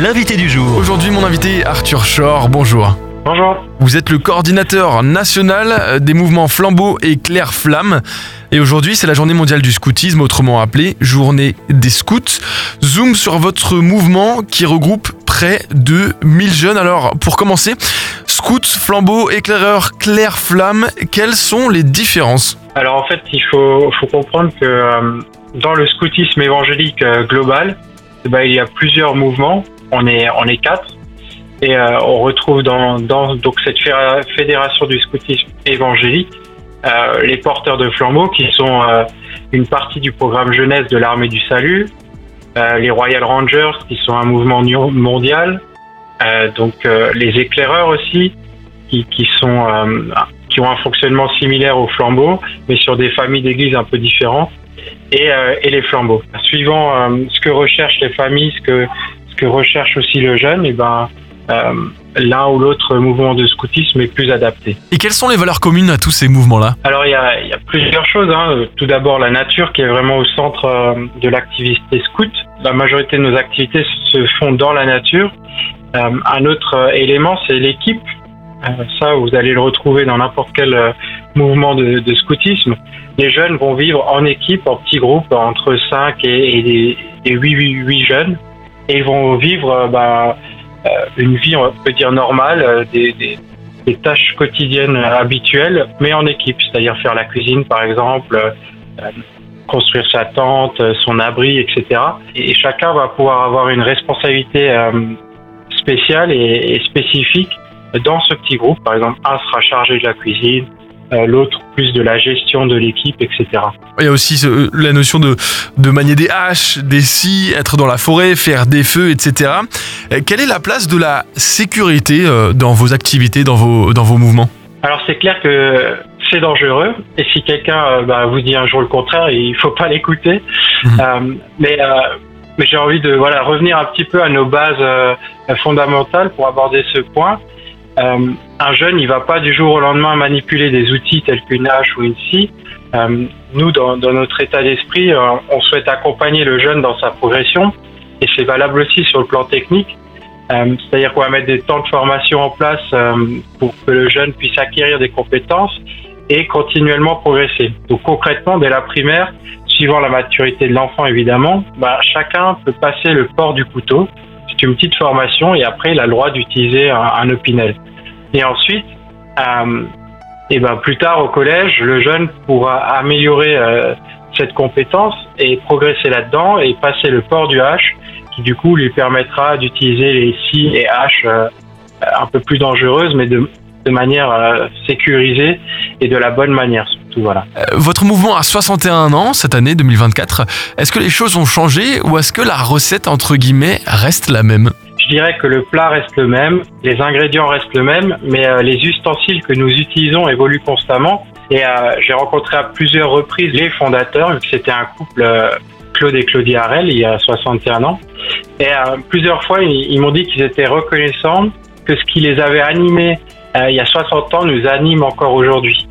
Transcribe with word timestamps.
l'invité 0.00 0.36
du 0.36 0.48
jour. 0.48 0.76
Aujourd'hui, 0.76 1.10
mon 1.10 1.24
invité 1.24 1.64
Arthur 1.64 2.04
Shore, 2.04 2.48
bonjour. 2.48 2.96
Bonjour. 3.24 3.56
Vous 3.80 3.96
êtes 3.96 4.10
le 4.10 4.18
coordinateur 4.18 5.02
national 5.02 6.00
des 6.00 6.14
mouvements 6.14 6.46
Flambeau 6.46 6.98
et 7.02 7.16
Claire 7.16 7.52
Flamme. 7.52 8.00
Et 8.52 8.60
aujourd'hui, 8.60 8.94
c'est 8.94 9.08
la 9.08 9.14
journée 9.14 9.34
mondiale 9.34 9.60
du 9.60 9.72
scoutisme, 9.72 10.20
autrement 10.20 10.60
appelée 10.60 10.96
Journée 11.00 11.56
des 11.68 11.90
scouts. 11.90 12.40
Zoom 12.82 13.14
sur 13.16 13.38
votre 13.38 13.76
mouvement 13.76 14.42
qui 14.42 14.66
regroupe 14.66 15.08
près 15.26 15.62
de 15.74 16.14
1000 16.22 16.52
jeunes. 16.52 16.78
Alors, 16.78 17.18
pour 17.18 17.36
commencer, 17.36 17.74
scouts, 18.26 18.60
flambeau, 18.64 19.30
éclaireur, 19.30 19.92
Claire 19.98 20.38
Flamme, 20.38 20.86
quelles 21.10 21.34
sont 21.34 21.68
les 21.68 21.82
différences? 21.82 22.56
Alors 22.76 23.02
en 23.02 23.06
fait, 23.08 23.20
il 23.32 23.42
faut, 23.50 23.90
faut 23.98 24.06
comprendre 24.06 24.50
que 24.60 24.64
euh, 24.64 25.20
dans 25.54 25.74
le 25.74 25.86
scoutisme 25.88 26.40
évangélique 26.40 27.02
euh, 27.02 27.24
global, 27.24 27.76
eh 28.24 28.28
ben, 28.28 28.42
il 28.42 28.54
y 28.54 28.60
a 28.60 28.66
plusieurs 28.66 29.16
mouvements. 29.16 29.64
On 29.90 30.06
est, 30.06 30.28
on 30.36 30.44
est 30.44 30.58
quatre. 30.58 30.98
Et 31.60 31.76
euh, 31.76 31.98
on 32.02 32.20
retrouve 32.20 32.62
dans, 32.62 33.00
dans 33.00 33.34
donc 33.34 33.54
cette 33.64 33.78
fédération 34.36 34.86
du 34.86 34.98
scoutisme 35.00 35.48
évangélique 35.66 36.28
euh, 36.86 37.22
les 37.24 37.38
porteurs 37.38 37.76
de 37.76 37.90
flambeaux 37.90 38.28
qui 38.28 38.46
sont 38.52 38.82
euh, 38.82 39.02
une 39.50 39.66
partie 39.66 39.98
du 39.98 40.12
programme 40.12 40.52
jeunesse 40.52 40.86
de 40.88 40.96
l'armée 40.96 41.28
du 41.28 41.40
salut, 41.48 41.88
les 42.80 42.90
Royal 42.90 43.22
Rangers 43.22 43.70
qui 43.88 43.96
sont 44.04 44.14
un 44.14 44.24
mouvement 44.24 44.62
mondial, 44.90 45.60
donc 46.56 46.74
les 47.14 47.38
éclaireurs 47.38 47.86
aussi 47.86 48.32
qui, 48.88 49.04
qui 49.04 49.28
sont 49.38 49.64
qui 50.48 50.60
ont 50.60 50.68
un 50.68 50.76
fonctionnement 50.78 51.28
similaire 51.38 51.78
aux 51.78 51.86
flambeaux, 51.86 52.40
mais 52.68 52.76
sur 52.76 52.96
des 52.96 53.10
familles 53.10 53.42
d'églises 53.42 53.76
un 53.76 53.84
peu 53.84 53.96
différentes, 53.96 54.50
et, 55.12 55.30
et 55.62 55.70
les 55.70 55.82
flambeaux. 55.82 56.20
Suivant 56.42 57.08
ce 57.28 57.38
que 57.38 57.50
recherchent 57.50 58.00
les 58.00 58.10
familles, 58.10 58.52
ce 58.58 58.62
que 58.62 58.86
que 59.38 59.46
recherche 59.46 59.96
aussi 59.96 60.20
le 60.20 60.36
jeune, 60.36 60.66
et 60.66 60.72
ben 60.72 61.08
euh, 61.50 61.72
l'un 62.16 62.46
ou 62.48 62.58
l'autre 62.58 62.96
mouvement 62.98 63.34
de 63.34 63.46
scoutisme 63.46 64.00
est 64.02 64.12
plus 64.14 64.30
adapté. 64.30 64.76
Et 64.92 64.98
quelles 64.98 65.12
sont 65.12 65.28
les 65.30 65.36
valeurs 65.36 65.60
communes 65.60 65.88
à 65.90 65.96
tous 65.96 66.10
ces 66.10 66.28
mouvements-là? 66.28 66.74
Alors 66.84 67.06
il 67.06 67.10
y 67.10 67.14
a, 67.14 67.40
il 67.40 67.48
y 67.48 67.52
a 67.54 67.58
plusieurs 67.66 68.04
choses. 68.06 68.28
Hein. 68.34 68.66
Tout 68.76 68.86
d'abord 68.86 69.18
la 69.18 69.30
nature 69.30 69.72
qui 69.72 69.80
est 69.82 69.88
vraiment 69.88 70.18
au 70.18 70.24
centre 70.36 70.64
euh, 70.66 71.06
de 71.22 71.28
l'activité 71.28 72.02
scout. 72.12 72.30
La 72.62 72.72
majorité 72.72 73.16
de 73.16 73.22
nos 73.22 73.36
activités 73.36 73.84
se 74.12 74.26
font 74.38 74.52
dans 74.52 74.72
la 74.74 74.84
nature. 74.84 75.30
Euh, 75.96 76.10
un 76.26 76.44
autre 76.44 76.74
euh, 76.74 76.90
élément 76.92 77.38
c'est 77.46 77.54
l'équipe. 77.58 78.02
Euh, 78.68 78.84
ça 79.00 79.14
vous 79.14 79.34
allez 79.34 79.52
le 79.54 79.60
retrouver 79.60 80.04
dans 80.04 80.18
n'importe 80.18 80.50
quel 80.54 80.74
euh, 80.74 80.92
mouvement 81.34 81.74
de, 81.76 82.00
de 82.00 82.14
scoutisme. 82.16 82.74
Les 83.16 83.30
jeunes 83.30 83.56
vont 83.56 83.74
vivre 83.74 84.04
en 84.12 84.24
équipe, 84.26 84.66
en 84.68 84.76
petits 84.76 84.98
groupes 84.98 85.32
entre 85.32 85.76
5 85.90 86.16
et, 86.24 86.58
et, 86.58 86.62
des- 86.62 86.98
et 87.24 87.32
8, 87.32 87.50
8, 87.52 87.72
8 87.86 88.04
jeunes. 88.04 88.36
Et 88.88 88.98
ils 88.98 89.04
vont 89.04 89.36
vivre 89.36 89.70
euh, 89.70 89.86
bah, 89.88 90.36
euh, 90.86 90.88
une 91.16 91.36
vie, 91.36 91.56
on 91.56 91.70
peut 91.84 91.92
dire, 91.92 92.10
normale, 92.10 92.62
euh, 92.62 92.84
des, 92.92 93.12
des, 93.12 93.38
tâches 94.02 94.34
quotidiennes 94.36 94.96
habituelles, 94.96 95.86
mais 95.98 96.12
en 96.12 96.26
équipe, 96.26 96.56
c'est-à-dire 96.60 96.94
faire 96.98 97.14
la 97.14 97.24
cuisine 97.24 97.64
par 97.64 97.82
exemple, 97.84 98.38
construire 99.66 100.06
sa 100.12 100.26
tente, 100.26 100.78
son 101.06 101.18
abri, 101.18 101.58
etc. 101.58 101.98
Et, 102.36 102.52
chacun 102.52 102.92
va 102.92 103.08
pouvoir 103.08 103.44
avoir 103.44 103.70
une 103.70 103.80
responsabilité 103.80 104.70
spéciale 105.70 106.32
et, 106.32 106.78
spécifique 106.84 107.50
dans 108.04 108.20
ce 108.20 108.34
petit 108.34 108.58
groupe. 108.58 108.78
Par 108.84 108.92
exemple, 108.92 109.20
un 109.24 109.38
sera 109.38 109.60
chargé 109.62 109.98
de 110.00 110.04
la 110.04 110.12
cuisine, 110.12 110.66
l'autre 111.26 111.58
plus 111.74 111.92
de 111.92 112.02
la 112.02 112.18
gestion 112.18 112.66
de 112.66 112.76
l'équipe, 112.76 113.16
etc. 113.20 113.46
Il 113.98 114.04
y 114.04 114.08
a 114.08 114.10
aussi 114.12 114.36
ce- 114.36 114.68
la 114.76 114.92
notion 114.92 115.18
de, 115.18 115.36
de 115.76 115.90
manier 115.90 116.14
des 116.14 116.28
haches, 116.28 116.78
des 116.78 117.00
scies, 117.00 117.52
être 117.56 117.76
dans 117.76 117.86
la 117.86 117.96
forêt, 117.98 118.36
faire 118.36 118.66
des 118.66 118.82
feux, 118.84 119.10
etc. 119.10 119.50
Euh, 120.12 120.20
Quelle 120.26 120.40
est 120.40 120.46
la 120.46 120.60
place 120.60 120.86
de 120.88 120.98
la 120.98 121.24
sécurité 121.34 122.24
euh, 122.26 122.52
dans 122.52 122.72
vos 122.72 122.92
activités, 122.92 123.44
dans 123.44 123.54
vos, 123.56 123.92
dans 123.94 124.02
vos 124.04 124.18
mouvements? 124.18 124.48
Alors 124.82 125.00
c'est 125.06 125.16
clair 125.18 125.36
que 125.42 125.96
c'est 126.30 126.40
dangereux 126.40 126.94
et 127.16 127.24
si 127.32 127.42
quelqu'un 127.42 127.82
euh, 127.84 128.02
bah, 128.02 128.26
vous 128.26 128.40
dit 128.40 128.54
un 128.54 128.66
jour 128.66 128.80
le 128.80 128.86
contraire, 128.86 129.30
il 129.30 129.56
faut 129.56 129.70
pas 129.72 129.88
l'écouter. 129.88 130.42
Mhm. 130.84 130.90
Euh, 131.00 131.34
mais 131.58 131.76
euh, 131.80 132.00
mais 132.58 132.66
j'ai 132.66 132.76
envie 132.76 133.00
de 133.00 133.14
voilà 133.14 133.42
revenir 133.42 133.76
un 133.78 133.84
petit 133.86 134.04
peu 134.04 134.22
à 134.22 134.28
nos 134.28 134.44
bases 134.44 134.76
euh, 134.80 135.14
fondamentales 135.62 136.30
pour 136.30 136.46
aborder 136.46 136.84
ce 136.94 137.00
point. 137.00 137.38
Euh, 137.98 138.32
un 138.60 138.72
jeune, 138.74 139.00
il 139.00 139.08
va 139.08 139.20
pas 139.20 139.40
du 139.40 139.52
jour 139.52 139.74
au 139.74 139.80
lendemain 139.80 140.14
manipuler 140.14 140.70
des 140.70 140.90
outils 140.92 141.22
tels 141.22 141.42
qu'une 141.42 141.68
hache 141.68 141.96
ou 141.96 142.02
une 142.02 142.14
scie. 142.16 142.50
Euh, 142.94 143.24
nous, 143.54 143.72
dans, 143.72 143.96
notre 143.96 144.40
état 144.40 144.62
d'esprit, 144.62 145.12
euh, 145.12 145.20
on 145.50 145.60
souhaite 145.60 145.88
accompagner 145.88 146.44
le 146.44 146.58
jeune 146.58 146.80
dans 146.80 146.98
sa 146.98 147.10
progression 147.10 147.72
et 148.20 148.26
c'est 148.36 148.44
valable 148.44 148.80
aussi 148.82 149.04
sur 149.04 149.20
le 149.20 149.26
plan 149.26 149.44
technique. 149.44 149.96
C'est-à-dire 150.50 151.12
qu'on 151.12 151.20
va 151.20 151.28
mettre 151.28 151.46
des 151.46 151.60
temps 151.60 151.80
de 151.80 151.88
formation 151.88 152.40
en 152.40 152.48
place 152.48 152.80
pour 153.58 153.74
que 153.84 153.90
le 153.90 154.08
jeune 154.08 154.32
puisse 154.32 154.56
acquérir 154.56 154.98
des 154.98 155.10
compétences 155.10 155.78
et 156.30 156.46
continuellement 156.46 157.16
progresser. 157.16 157.70
Donc 157.90 158.02
concrètement, 158.02 158.56
dès 158.56 158.70
la 158.70 158.80
primaire, 158.80 159.34
suivant 159.66 160.00
la 160.00 160.08
maturité 160.08 160.66
de 160.66 160.72
l'enfant 160.72 161.04
évidemment, 161.04 161.64
bah, 161.76 162.00
chacun 162.14 162.56
peut 162.64 162.72
passer 162.72 163.10
le 163.10 163.28
port 163.36 163.52
du 163.52 163.66
couteau. 163.66 164.08
C'est 164.48 164.62
une 164.62 164.74
petite 164.74 164.96
formation 164.96 165.54
et 165.54 165.64
après 165.64 165.92
il 165.92 166.00
a 166.00 166.06
le 166.06 166.12
droit 166.12 166.30
d'utiliser 166.30 166.88
un, 166.88 167.12
un 167.20 167.28
opinel. 167.28 167.74
Et 168.34 168.44
ensuite, 168.44 168.84
euh, 169.38 169.84
et 170.50 170.60
ben 170.60 170.76
plus 170.76 170.96
tard 170.98 171.24
au 171.24 171.28
collège, 171.28 171.80
le 171.80 172.00
jeune 172.02 172.28
pourra 172.46 172.76
améliorer 172.98 173.56
euh, 173.56 173.94
cette 174.36 174.54
compétence 174.54 175.14
et 175.38 175.56
progresser 175.58 176.08
là-dedans 176.08 176.58
et 176.58 176.74
passer 176.80 177.08
le 177.08 177.22
port 177.22 177.48
du 177.48 177.60
hache 177.60 177.96
qui 178.34 178.42
du 178.42 178.54
coup 178.54 178.76
lui 178.76 178.90
permettra 178.90 179.56
d'utiliser 179.56 180.12
les 180.12 180.34
scies 180.34 180.76
et 180.76 180.88
haches 180.88 181.24
euh, 181.26 181.48
un 182.20 182.26
peu 182.26 182.40
plus 182.40 182.58
dangereuses 182.58 183.14
mais 183.14 183.26
de, 183.26 183.48
manière 183.90 184.68
sécurisée 184.86 185.58
et 186.02 186.08
de 186.08 186.16
la 186.18 186.30
bonne 186.30 186.50
manière 186.50 186.86
voilà. 187.22 187.46
Votre 187.72 188.04
mouvement 188.04 188.36
a 188.36 188.42
61 188.42 189.12
ans 189.12 189.32
cette 189.32 189.54
année 189.54 189.74
2024. 189.74 190.46
Est-ce 190.76 190.92
que 190.92 190.98
les 190.98 191.10
choses 191.10 191.36
ont 191.36 191.44
changé 191.44 192.00
ou 192.02 192.18
est-ce 192.18 192.32
que 192.32 192.42
la 192.42 192.56
recette, 192.56 193.08
entre 193.08 193.36
guillemets, 193.36 193.80
reste 193.86 194.30
la 194.30 194.42
même? 194.42 194.70
Je 195.08 195.14
dirais 195.14 195.38
que 195.40 195.46
le 195.46 195.62
plat 195.62 195.88
reste 195.88 196.14
le 196.16 196.28
même, 196.28 196.60
les 196.82 197.00
ingrédients 197.00 197.46
restent 197.46 197.74
le 197.74 197.82
même, 197.82 198.18
mais 198.24 198.46
euh, 198.46 198.60
les 198.60 198.74
ustensiles 198.74 199.42
que 199.42 199.54
nous 199.54 199.70
utilisons 199.70 200.28
évoluent 200.28 200.60
constamment. 200.60 201.26
Et 201.50 201.64
euh, 201.64 201.92
j'ai 202.00 202.12
rencontré 202.12 202.58
à 202.58 202.64
plusieurs 202.64 203.10
reprises 203.10 203.54
les 203.54 203.70
fondateurs, 203.70 204.38
c'était 204.50 204.70
un 204.70 204.84
couple, 204.98 205.22
euh, 205.22 205.48
Claude 205.94 206.14
et 206.14 206.24
Claudie 206.24 206.56
Harel, 206.56 206.90
il 206.90 206.98
y 206.98 207.06
a 207.06 207.18
61 207.18 207.84
ans. 207.84 207.98
Et 208.60 208.68
plusieurs 209.08 209.42
fois, 209.44 209.62
ils, 209.62 209.98
m'ont 209.98 210.10
dit 210.10 210.24
qu'ils 210.24 210.42
étaient 210.42 210.66
reconnaissants 210.66 211.48
que 211.86 211.96
ce 211.96 212.04
qui 212.12 212.20
les 212.20 212.38
avait 212.38 212.60
animés 212.60 213.18
il 213.56 213.74
y 213.74 213.80
a 213.80 213.86
60 213.86 214.34
ans 214.34 214.44
nous 214.44 214.68
anime 214.68 215.02
encore 215.02 215.32
aujourd'hui. 215.32 215.88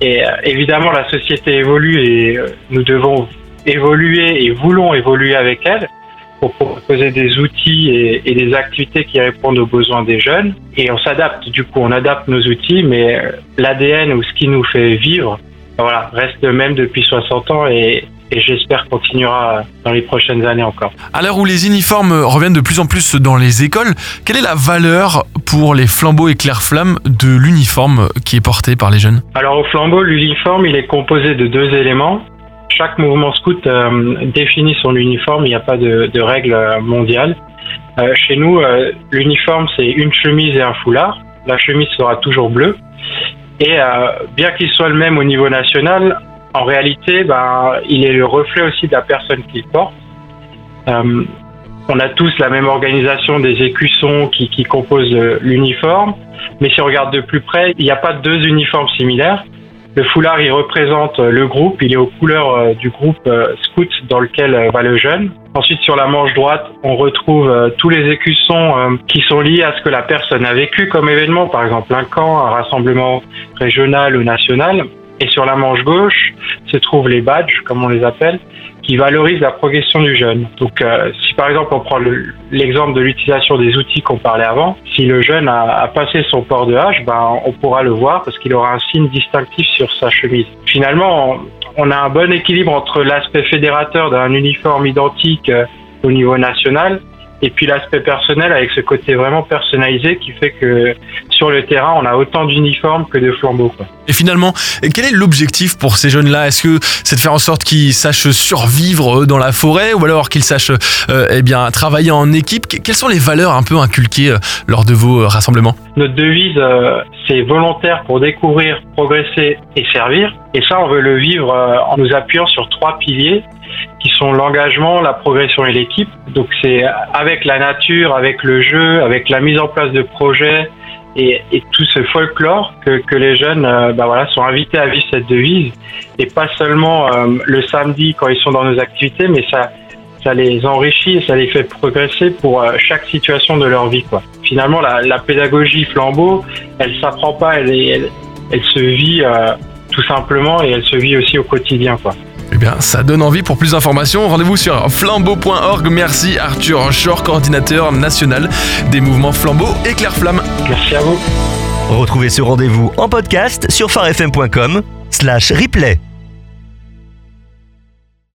Et 0.00 0.22
évidemment, 0.44 0.92
la 0.92 1.06
société 1.10 1.56
évolue 1.56 1.98
et 1.98 2.38
nous 2.70 2.84
devons 2.84 3.28
évoluer 3.66 4.44
et 4.44 4.50
voulons 4.50 4.94
évoluer 4.94 5.34
avec 5.34 5.60
elle 5.66 5.88
pour 6.40 6.54
proposer 6.54 7.10
des 7.10 7.38
outils 7.38 7.90
et, 7.90 8.22
et 8.24 8.34
des 8.34 8.54
activités 8.54 9.04
qui 9.04 9.20
répondent 9.20 9.58
aux 9.58 9.66
besoins 9.66 10.02
des 10.02 10.18
jeunes. 10.18 10.54
Et 10.76 10.90
on 10.90 10.98
s'adapte, 10.98 11.48
du 11.50 11.64
coup, 11.64 11.80
on 11.80 11.92
adapte 11.92 12.28
nos 12.28 12.40
outils, 12.40 12.82
mais 12.82 13.16
euh, 13.16 13.32
l'ADN 13.58 14.12
ou 14.14 14.22
ce 14.22 14.32
qui 14.34 14.48
nous 14.48 14.64
fait 14.64 14.96
vivre, 14.96 15.38
voilà, 15.78 16.10
reste 16.12 16.36
le 16.42 16.52
même 16.52 16.74
depuis 16.74 17.02
60 17.02 17.50
ans 17.50 17.66
et, 17.66 18.04
et 18.30 18.40
j'espère 18.40 18.86
continuera 18.88 19.62
dans 19.84 19.92
les 19.92 20.02
prochaines 20.02 20.44
années 20.44 20.62
encore. 20.62 20.92
À 21.12 21.22
l'heure 21.22 21.38
où 21.38 21.44
les 21.44 21.66
uniformes 21.66 22.12
reviennent 22.12 22.52
de 22.52 22.60
plus 22.60 22.80
en 22.80 22.86
plus 22.86 23.16
dans 23.16 23.36
les 23.36 23.64
écoles, 23.64 23.94
quelle 24.24 24.36
est 24.36 24.42
la 24.42 24.54
valeur 24.54 25.24
pour 25.46 25.74
les 25.74 25.86
flambeaux 25.86 26.28
et 26.28 26.34
clairs-flammes 26.34 26.98
de 27.04 27.36
l'uniforme 27.36 28.08
qui 28.24 28.36
est 28.36 28.40
porté 28.40 28.76
par 28.76 28.90
les 28.90 28.98
jeunes? 28.98 29.22
Alors 29.34 29.58
au 29.58 29.64
flambeau, 29.64 30.02
l'uniforme, 30.02 30.66
il 30.66 30.76
est 30.76 30.86
composé 30.86 31.34
de 31.34 31.46
deux 31.46 31.74
éléments. 31.74 32.22
Chaque 32.76 32.98
mouvement 32.98 33.32
scout 33.32 33.66
euh, 33.66 34.26
définit 34.26 34.76
son 34.80 34.94
uniforme, 34.94 35.44
il 35.44 35.50
n'y 35.50 35.54
a 35.54 35.60
pas 35.60 35.76
de, 35.76 36.22
règle 36.22 36.54
euh, 36.54 36.80
mondiale. 36.80 37.36
Euh, 37.98 38.14
chez 38.14 38.36
nous, 38.36 38.60
l'uniforme, 39.10 39.66
c'est 39.76 39.86
une 39.86 40.12
chemise 40.12 40.56
et 40.56 40.62
un 40.62 40.74
foulard. 40.74 41.18
La 41.46 41.58
chemise 41.58 41.88
sera 41.98 42.16
toujours 42.16 42.50
bleue. 42.50 42.76
Et 43.58 43.76
bien 44.36 44.52
qu'il 44.52 44.70
soit 44.70 44.88
le 44.88 44.94
même 44.94 45.18
au 45.18 45.24
niveau 45.24 45.48
national, 45.50 46.18
en 46.54 46.64
réalité, 46.64 47.24
ben, 47.24 47.74
il 47.88 48.06
est 48.06 48.12
le 48.12 48.24
reflet 48.24 48.62
aussi 48.62 48.86
de 48.86 48.92
la 48.92 49.02
personne 49.02 49.42
qu'il 49.52 49.64
porte. 49.64 49.92
On 50.86 51.98
a 51.98 52.08
tous 52.10 52.32
la 52.38 52.48
même 52.48 52.68
organisation 52.68 53.38
des 53.38 53.62
écussons 53.62 54.28
qui, 54.28 54.64
composent 54.64 55.14
l'uniforme, 55.42 56.14
mais 56.60 56.70
si 56.70 56.80
on 56.80 56.86
regarde 56.86 57.12
de 57.12 57.20
plus 57.20 57.40
près, 57.42 57.74
il 57.76 57.84
n'y 57.84 57.90
a 57.90 57.96
pas 57.96 58.14
deux 58.14 58.46
uniformes 58.46 58.88
similaires. 58.96 59.44
Le 59.96 60.04
foulard, 60.04 60.40
il 60.40 60.52
représente 60.52 61.18
euh, 61.18 61.32
le 61.32 61.48
groupe, 61.48 61.82
il 61.82 61.92
est 61.92 61.96
aux 61.96 62.10
couleurs 62.20 62.54
euh, 62.54 62.74
du 62.74 62.90
groupe 62.90 63.18
euh, 63.26 63.56
scout 63.62 63.88
dans 64.08 64.20
lequel 64.20 64.70
va 64.72 64.82
le 64.82 64.96
jeune. 64.96 65.32
Ensuite, 65.54 65.80
sur 65.80 65.96
la 65.96 66.06
manche 66.06 66.32
droite, 66.34 66.64
on 66.84 66.94
retrouve 66.94 67.72
tous 67.78 67.88
les 67.88 68.08
écussons 68.08 68.98
qui 69.08 69.20
sont 69.22 69.40
liés 69.40 69.64
à 69.64 69.76
ce 69.76 69.82
que 69.82 69.88
la 69.88 70.02
personne 70.02 70.44
a 70.44 70.54
vécu 70.54 70.86
comme 70.86 71.08
événement, 71.08 71.48
par 71.48 71.64
exemple 71.64 71.92
un 71.92 72.04
camp, 72.04 72.46
un 72.46 72.50
rassemblement 72.50 73.20
régional 73.56 74.16
ou 74.16 74.22
national. 74.22 74.84
Et 75.18 75.26
sur 75.28 75.44
la 75.44 75.56
manche 75.56 75.82
gauche 75.82 76.34
se 76.66 76.76
trouvent 76.76 77.08
les 77.08 77.20
badges, 77.20 77.62
comme 77.64 77.82
on 77.82 77.88
les 77.88 78.04
appelle, 78.04 78.38
qui 78.82 78.96
valorise 78.96 79.40
la 79.40 79.52
progression 79.52 80.02
du 80.02 80.16
jeune. 80.16 80.46
Donc, 80.58 80.80
euh, 80.80 81.12
si 81.22 81.34
par 81.34 81.48
exemple 81.48 81.74
on 81.74 81.80
prend 81.80 81.98
l'exemple 82.50 82.94
de 82.94 83.00
l'utilisation 83.00 83.58
des 83.58 83.76
outils 83.76 84.02
qu'on 84.02 84.18
parlait 84.18 84.44
avant, 84.44 84.76
si 84.94 85.04
le 85.06 85.22
jeune 85.22 85.48
a, 85.48 85.82
a 85.82 85.88
passé 85.88 86.24
son 86.30 86.42
port 86.42 86.66
de 86.66 86.74
hache, 86.74 87.04
ben, 87.04 87.38
on 87.44 87.52
pourra 87.52 87.82
le 87.82 87.90
voir 87.90 88.22
parce 88.22 88.38
qu'il 88.38 88.54
aura 88.54 88.74
un 88.74 88.78
signe 88.90 89.08
distinctif 89.08 89.66
sur 89.68 89.92
sa 89.92 90.10
chemise. 90.10 90.46
Finalement, 90.66 91.38
on 91.76 91.90
a 91.90 91.96
un 91.96 92.08
bon 92.08 92.32
équilibre 92.32 92.72
entre 92.72 93.02
l'aspect 93.02 93.44
fédérateur 93.44 94.10
d'un 94.10 94.32
uniforme 94.32 94.86
identique 94.86 95.48
euh, 95.48 95.64
au 96.02 96.10
niveau 96.10 96.36
national 96.38 97.00
et 97.42 97.50
puis 97.50 97.66
l'aspect 97.66 98.00
personnel 98.00 98.52
avec 98.52 98.70
ce 98.74 98.80
côté 98.80 99.14
vraiment 99.14 99.42
personnalisé 99.42 100.16
qui 100.18 100.32
fait 100.32 100.52
que 100.52 100.94
sur 101.30 101.50
le 101.50 101.64
terrain, 101.64 101.94
on 101.96 102.04
a 102.04 102.14
autant 102.16 102.44
d'uniformes 102.44 103.06
que 103.08 103.18
de 103.18 103.32
flambeaux. 103.32 103.72
Quoi. 103.74 103.86
Et 104.08 104.12
finalement, 104.12 104.52
quel 104.94 105.06
est 105.06 105.10
l'objectif 105.12 105.78
pour 105.78 105.96
ces 105.96 106.10
jeunes-là? 106.10 106.48
Est-ce 106.48 106.62
que 106.64 106.78
c'est 107.04 107.16
de 107.16 107.20
faire 107.20 107.32
en 107.32 107.38
sorte 107.38 107.64
qu'ils 107.64 107.94
sachent 107.94 108.30
survivre 108.30 109.24
dans 109.24 109.38
la 109.38 109.52
forêt 109.52 109.94
ou 109.94 110.04
alors 110.04 110.28
qu'ils 110.28 110.44
sachent 110.44 110.72
euh, 111.08 111.28
eh 111.30 111.42
bien, 111.42 111.70
travailler 111.70 112.10
en 112.10 112.32
équipe? 112.32 112.66
Quelles 112.66 112.94
sont 112.94 113.08
les 113.08 113.18
valeurs 113.18 113.52
un 113.52 113.62
peu 113.62 113.78
inculquées 113.78 114.30
euh, 114.30 114.38
lors 114.66 114.84
de 114.84 114.92
vos 114.92 115.22
euh, 115.22 115.28
rassemblements? 115.28 115.76
Notre 115.96 116.14
devise, 116.14 116.56
euh, 116.56 117.02
c'est 117.26 117.42
volontaire 117.42 118.02
pour 118.06 118.20
découvrir, 118.20 118.80
progresser 118.96 119.58
et 119.76 119.84
servir. 119.92 120.34
Et 120.54 120.62
ça, 120.68 120.80
on 120.80 120.88
veut 120.88 121.00
le 121.00 121.16
vivre 121.16 121.52
en 121.88 121.96
nous 121.96 122.14
appuyant 122.14 122.46
sur 122.46 122.68
trois 122.68 122.98
piliers 122.98 123.42
qui 124.00 124.10
sont 124.18 124.32
l'engagement, 124.32 125.00
la 125.00 125.12
progression 125.12 125.64
et 125.64 125.72
l'équipe. 125.72 126.08
Donc 126.28 126.48
c'est 126.62 126.82
avec 127.12 127.44
la 127.44 127.58
nature, 127.58 128.14
avec 128.14 128.42
le 128.42 128.62
jeu, 128.62 129.02
avec 129.02 129.28
la 129.28 129.40
mise 129.40 129.58
en 129.58 129.68
place 129.68 129.92
de 129.92 130.02
projets 130.02 130.68
et, 131.16 131.42
et 131.52 131.62
tout 131.72 131.84
ce 131.84 132.02
folklore 132.04 132.74
que, 132.84 132.98
que 132.98 133.16
les 133.16 133.36
jeunes 133.36 133.64
euh, 133.64 133.92
bah 133.92 134.06
voilà, 134.06 134.26
sont 134.28 134.42
invités 134.42 134.78
à 134.78 134.86
vivre 134.86 135.04
cette 135.10 135.26
devise. 135.26 135.72
Et 136.18 136.26
pas 136.26 136.48
seulement 136.56 137.12
euh, 137.12 137.38
le 137.44 137.62
samedi 137.62 138.14
quand 138.14 138.28
ils 138.28 138.40
sont 138.40 138.50
dans 138.50 138.64
nos 138.64 138.78
activités, 138.78 139.28
mais 139.28 139.44
ça, 139.50 139.72
ça 140.22 140.34
les 140.34 140.64
enrichit 140.64 141.18
et 141.18 141.26
ça 141.26 141.36
les 141.36 141.48
fait 141.48 141.64
progresser 141.64 142.30
pour 142.30 142.62
euh, 142.62 142.72
chaque 142.78 143.06
situation 143.06 143.56
de 143.56 143.66
leur 143.66 143.88
vie. 143.88 144.02
Quoi. 144.04 144.22
Finalement, 144.42 144.80
la, 144.80 145.02
la 145.02 145.18
pédagogie 145.18 145.84
flambeau, 145.84 146.44
elle 146.78 146.94
s'apprend 147.00 147.32
pas, 147.34 147.58
elle, 147.58 147.70
elle, 147.70 148.10
elle 148.52 148.62
se 148.64 148.80
vit 148.80 149.22
tout 149.90 150.02
simplement 150.04 150.62
et 150.62 150.70
elle 150.70 150.84
se 150.84 150.96
vit 150.96 151.16
aussi 151.16 151.38
au 151.38 151.44
quotidien. 151.44 151.96
Quoi. 152.02 152.14
Eh 152.52 152.56
bien, 152.56 152.74
ça 152.80 153.02
donne 153.02 153.22
envie 153.22 153.42
pour 153.42 153.56
plus 153.56 153.72
d'informations. 153.72 154.28
Rendez-vous 154.28 154.56
sur 154.56 154.90
flambeau.org. 154.90 155.88
Merci 155.90 156.38
Arthur 156.38 156.92
Shore, 156.92 157.22
coordinateur 157.22 157.92
national 157.92 158.48
des 158.90 159.00
mouvements 159.00 159.32
Flambeau 159.32 159.68
et 159.88 159.94
Claire 159.94 160.14
Flamme. 160.14 160.42
Merci 160.68 160.96
à 160.96 161.00
vous. 161.00 161.18
Retrouvez 161.90 162.28
ce 162.28 162.42
rendez-vous 162.42 162.92
en 162.96 163.08
podcast 163.08 163.70
sur 163.70 163.90
farfm.com 163.90 164.82
slash 165.10 165.52
replay. 165.52 165.98